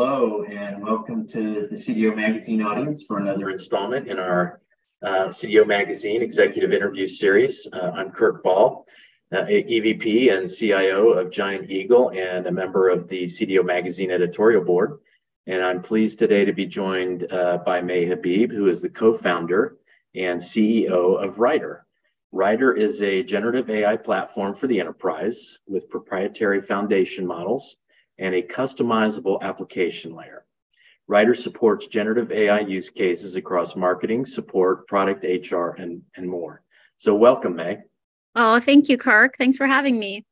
hello, 0.00 0.44
and 0.44 0.80
welcome 0.80 1.26
to 1.26 1.66
the 1.68 1.76
CDO 1.76 2.14
Magazine 2.14 2.62
audience 2.62 3.02
for 3.02 3.18
another 3.18 3.50
installment 3.50 4.06
in 4.06 4.16
our 4.16 4.60
uh, 5.02 5.26
CDO 5.26 5.66
Magazine 5.66 6.22
Executive 6.22 6.72
Interview 6.72 7.08
Series. 7.08 7.66
Uh, 7.72 7.90
I'm 7.96 8.12
Kirk 8.12 8.44
Ball, 8.44 8.86
uh, 9.32 9.38
EVP 9.38 10.32
and 10.32 10.48
CIO 10.48 11.08
of 11.14 11.32
Giant 11.32 11.68
Eagle 11.68 12.10
and 12.10 12.46
a 12.46 12.52
member 12.52 12.88
of 12.88 13.08
the 13.08 13.24
CDO 13.24 13.64
Magazine 13.64 14.12
editorial 14.12 14.62
board. 14.62 15.00
And 15.48 15.64
I'm 15.64 15.82
pleased 15.82 16.20
today 16.20 16.44
to 16.44 16.52
be 16.52 16.66
joined 16.66 17.32
uh, 17.32 17.58
by 17.66 17.80
May 17.80 18.04
Habib, 18.04 18.52
who 18.52 18.68
is 18.68 18.80
the 18.80 18.90
co 18.90 19.12
founder 19.12 19.78
and 20.14 20.40
CEO 20.40 21.20
of 21.20 21.40
Writer. 21.40 21.84
Writer 22.30 22.72
is 22.72 23.02
a 23.02 23.24
generative 23.24 23.68
AI 23.68 23.96
platform 23.96 24.54
for 24.54 24.68
the 24.68 24.78
enterprise 24.78 25.58
with 25.66 25.90
proprietary 25.90 26.62
foundation 26.62 27.26
models 27.26 27.76
and 28.18 28.34
a 28.34 28.42
customizable 28.42 29.40
application 29.42 30.14
layer. 30.14 30.44
Writer 31.06 31.34
supports 31.34 31.86
generative 31.86 32.30
AI 32.30 32.60
use 32.60 32.90
cases 32.90 33.34
across 33.36 33.74
marketing, 33.74 34.26
support, 34.26 34.86
product, 34.86 35.24
HR, 35.24 35.70
and, 35.78 36.02
and 36.16 36.28
more. 36.28 36.62
So, 36.98 37.14
welcome, 37.14 37.56
Meg. 37.56 37.80
Oh, 38.34 38.60
thank 38.60 38.88
you, 38.88 38.98
Kirk. 38.98 39.36
Thanks 39.38 39.56
for 39.56 39.66
having 39.66 39.98
me. 39.98 40.24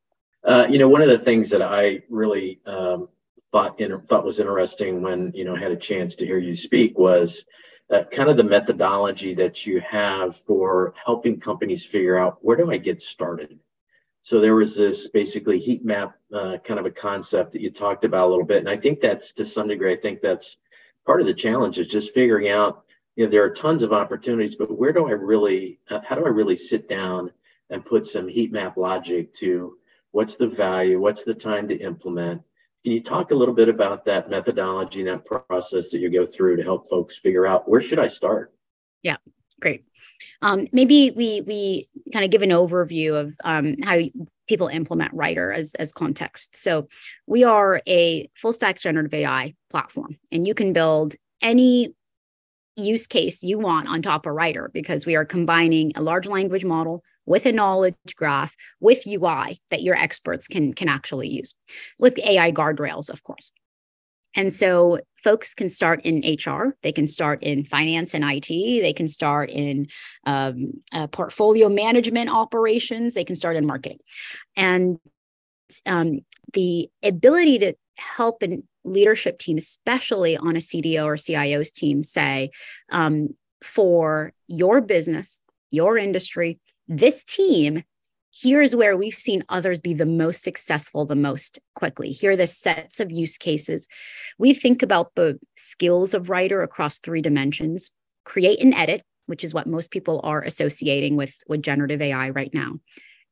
Uh, 0.44 0.66
you 0.68 0.78
know, 0.78 0.88
one 0.88 1.02
of 1.02 1.08
the 1.08 1.18
things 1.18 1.50
that 1.50 1.62
I 1.62 2.02
really 2.08 2.60
um, 2.66 3.08
thought 3.52 3.80
in, 3.80 3.98
thought 4.02 4.24
was 4.24 4.38
interesting 4.38 5.02
when 5.02 5.32
you 5.34 5.44
know 5.44 5.56
had 5.56 5.72
a 5.72 5.76
chance 5.76 6.14
to 6.16 6.26
hear 6.26 6.38
you 6.38 6.54
speak 6.54 6.98
was 6.98 7.44
uh, 7.90 8.04
kind 8.04 8.28
of 8.28 8.36
the 8.36 8.44
methodology 8.44 9.34
that 9.34 9.66
you 9.66 9.80
have 9.80 10.36
for 10.36 10.94
helping 11.04 11.40
companies 11.40 11.84
figure 11.84 12.18
out 12.18 12.38
where 12.42 12.56
do 12.56 12.70
I 12.70 12.76
get 12.76 13.00
started. 13.00 13.58
So 14.26 14.40
there 14.40 14.56
was 14.56 14.74
this 14.74 15.06
basically 15.06 15.60
heat 15.60 15.84
map 15.84 16.16
uh, 16.34 16.56
kind 16.64 16.80
of 16.80 16.86
a 16.86 16.90
concept 16.90 17.52
that 17.52 17.60
you 17.60 17.70
talked 17.70 18.04
about 18.04 18.26
a 18.26 18.30
little 18.30 18.44
bit, 18.44 18.58
and 18.58 18.68
I 18.68 18.76
think 18.76 19.00
that's 19.00 19.32
to 19.34 19.46
some 19.46 19.68
degree. 19.68 19.92
I 19.92 20.00
think 20.00 20.20
that's 20.20 20.56
part 21.06 21.20
of 21.20 21.28
the 21.28 21.32
challenge 21.34 21.78
is 21.78 21.86
just 21.86 22.12
figuring 22.12 22.48
out. 22.48 22.82
You 23.14 23.24
know, 23.26 23.30
there 23.30 23.44
are 23.44 23.50
tons 23.50 23.84
of 23.84 23.92
opportunities, 23.92 24.56
but 24.56 24.76
where 24.76 24.92
do 24.92 25.06
I 25.06 25.12
really? 25.12 25.78
Uh, 25.88 26.00
how 26.04 26.16
do 26.16 26.24
I 26.26 26.30
really 26.30 26.56
sit 26.56 26.88
down 26.88 27.30
and 27.70 27.84
put 27.84 28.04
some 28.04 28.26
heat 28.26 28.50
map 28.50 28.76
logic 28.76 29.32
to 29.34 29.78
what's 30.10 30.34
the 30.34 30.48
value, 30.48 30.98
what's 30.98 31.22
the 31.22 31.32
time 31.32 31.68
to 31.68 31.76
implement, 31.76 32.42
can 32.82 32.92
you 32.94 33.02
talk 33.02 33.30
a 33.30 33.34
little 33.34 33.54
bit 33.54 33.68
about 33.68 34.06
that 34.06 34.28
methodology 34.28 35.00
and 35.00 35.08
that 35.08 35.24
process 35.24 35.90
that 35.90 35.98
you 35.98 36.10
go 36.10 36.26
through 36.26 36.56
to 36.56 36.64
help 36.64 36.88
folks 36.88 37.16
figure 37.16 37.46
out 37.46 37.68
where 37.68 37.80
should 37.80 38.00
I 38.00 38.08
start? 38.08 38.52
Yeah, 39.02 39.18
great. 39.60 39.84
Um, 40.42 40.66
maybe 40.72 41.10
we 41.10 41.40
we 41.42 41.88
kind 42.12 42.24
of 42.24 42.30
give 42.30 42.42
an 42.42 42.50
overview 42.50 43.14
of 43.14 43.34
um, 43.44 43.76
how 43.82 44.00
people 44.46 44.68
implement 44.68 45.12
Writer 45.14 45.52
as 45.52 45.74
as 45.74 45.92
context. 45.92 46.56
So 46.56 46.88
we 47.26 47.44
are 47.44 47.80
a 47.86 48.28
full 48.36 48.52
stack 48.52 48.78
generative 48.78 49.14
AI 49.14 49.54
platform, 49.70 50.18
and 50.30 50.46
you 50.46 50.54
can 50.54 50.72
build 50.72 51.16
any 51.42 51.94
use 52.76 53.06
case 53.06 53.42
you 53.42 53.58
want 53.58 53.88
on 53.88 54.02
top 54.02 54.26
of 54.26 54.34
Writer 54.34 54.70
because 54.72 55.06
we 55.06 55.16
are 55.16 55.24
combining 55.24 55.92
a 55.96 56.02
large 56.02 56.26
language 56.26 56.64
model 56.64 57.02
with 57.24 57.46
a 57.46 57.52
knowledge 57.52 57.96
graph 58.14 58.54
with 58.80 59.06
UI 59.06 59.60
that 59.70 59.82
your 59.82 59.96
experts 59.96 60.46
can 60.46 60.72
can 60.72 60.88
actually 60.88 61.28
use 61.28 61.54
with 61.98 62.18
AI 62.18 62.52
guardrails, 62.52 63.08
of 63.10 63.22
course. 63.22 63.50
And 64.36 64.52
so 64.52 65.00
folks 65.24 65.54
can 65.54 65.68
start 65.68 66.02
in 66.04 66.18
HR, 66.18 66.76
they 66.82 66.92
can 66.92 67.08
start 67.08 67.42
in 67.42 67.64
finance 67.64 68.14
and 68.14 68.22
IT, 68.24 68.48
they 68.48 68.92
can 68.92 69.08
start 69.08 69.50
in 69.50 69.88
um, 70.24 70.72
uh, 70.92 71.08
portfolio 71.08 71.68
management 71.68 72.30
operations, 72.30 73.14
they 73.14 73.24
can 73.24 73.34
start 73.34 73.56
in 73.56 73.66
marketing. 73.66 73.98
And 74.54 75.00
um, 75.84 76.20
the 76.52 76.88
ability 77.02 77.58
to 77.58 77.74
help 77.96 78.42
a 78.42 78.62
leadership 78.84 79.38
team, 79.38 79.56
especially 79.56 80.36
on 80.36 80.54
a 80.54 80.60
CDO 80.60 81.04
or 81.04 81.16
CIO's 81.16 81.72
team, 81.72 82.04
say, 82.04 82.50
um, 82.90 83.30
for 83.64 84.32
your 84.46 84.80
business, 84.80 85.40
your 85.70 85.98
industry, 85.98 86.60
this 86.86 87.24
team 87.24 87.82
here's 88.42 88.74
where 88.74 88.96
we've 88.96 89.18
seen 89.18 89.44
others 89.48 89.80
be 89.80 89.94
the 89.94 90.06
most 90.06 90.42
successful 90.42 91.04
the 91.04 91.16
most 91.16 91.58
quickly. 91.74 92.10
Here 92.10 92.32
are 92.32 92.36
the 92.36 92.46
sets 92.46 93.00
of 93.00 93.10
use 93.10 93.38
cases. 93.38 93.88
We 94.38 94.54
think 94.54 94.82
about 94.82 95.14
the 95.14 95.38
skills 95.56 96.14
of 96.14 96.30
writer 96.30 96.62
across 96.62 96.98
three 96.98 97.22
dimensions. 97.22 97.90
Create 98.24 98.62
and 98.62 98.74
edit 98.74 99.02
which 99.26 99.44
is 99.44 99.52
what 99.52 99.66
most 99.66 99.90
people 99.90 100.20
are 100.24 100.42
associating 100.42 101.16
with 101.16 101.34
with 101.48 101.62
generative 101.62 102.00
ai 102.00 102.30
right 102.30 102.52
now. 102.54 102.78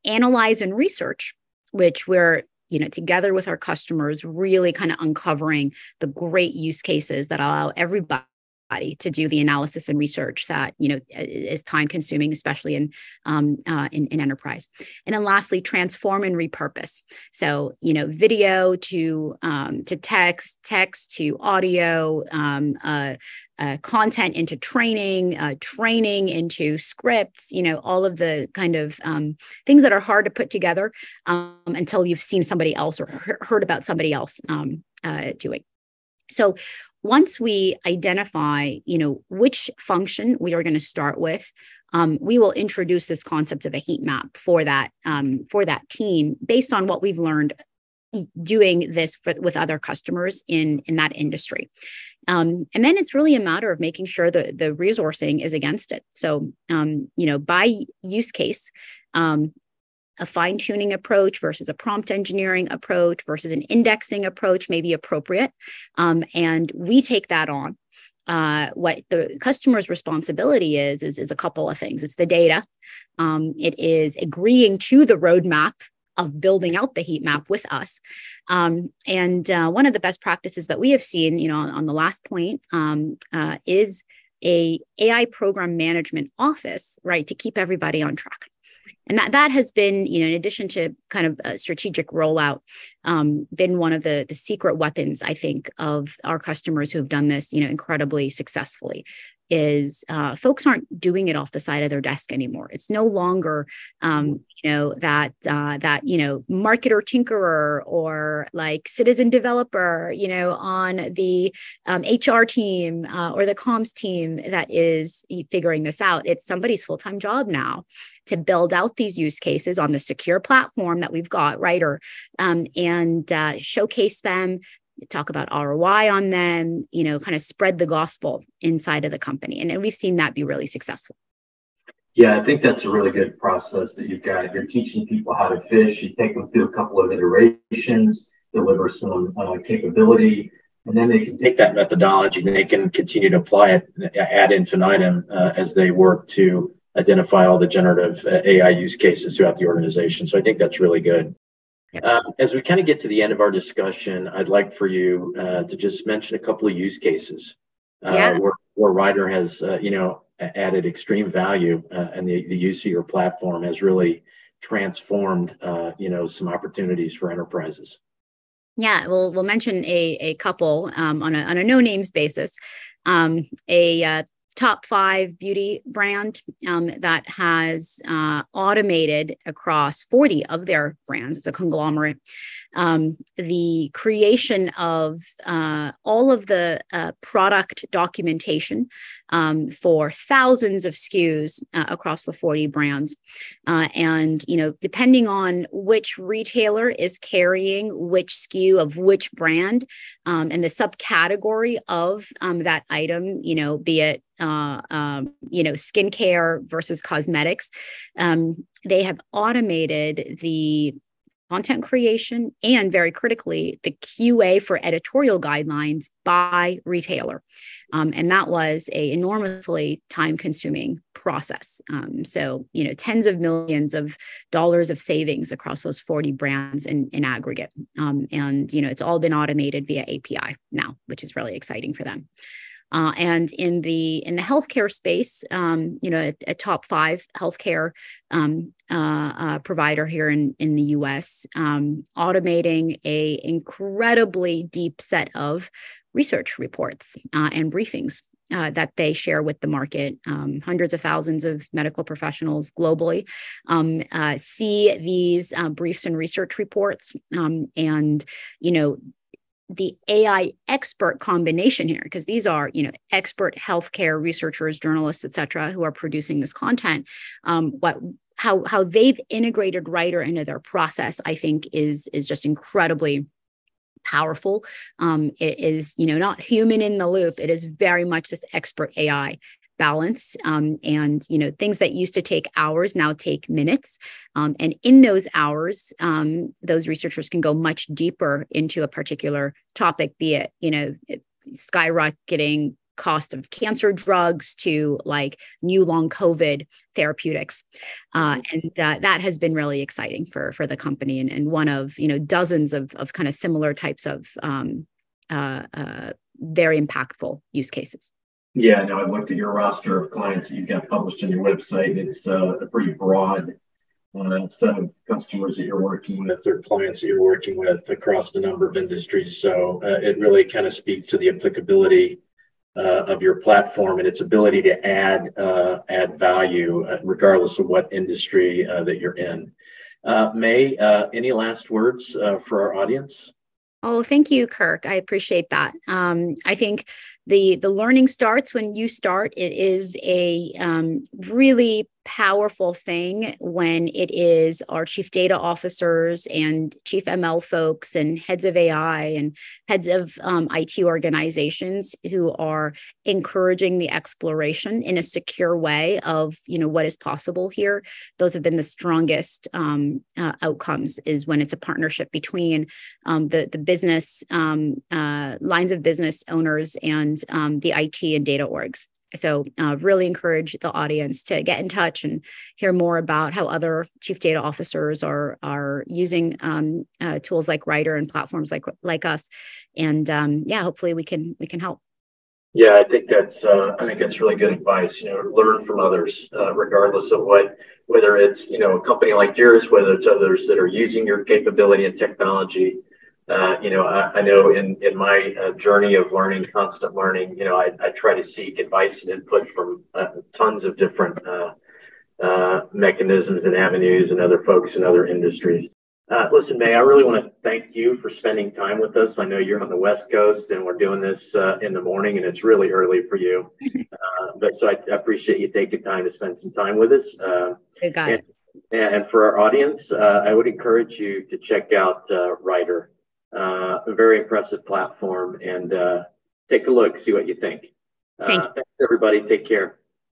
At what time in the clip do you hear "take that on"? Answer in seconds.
67.03-67.77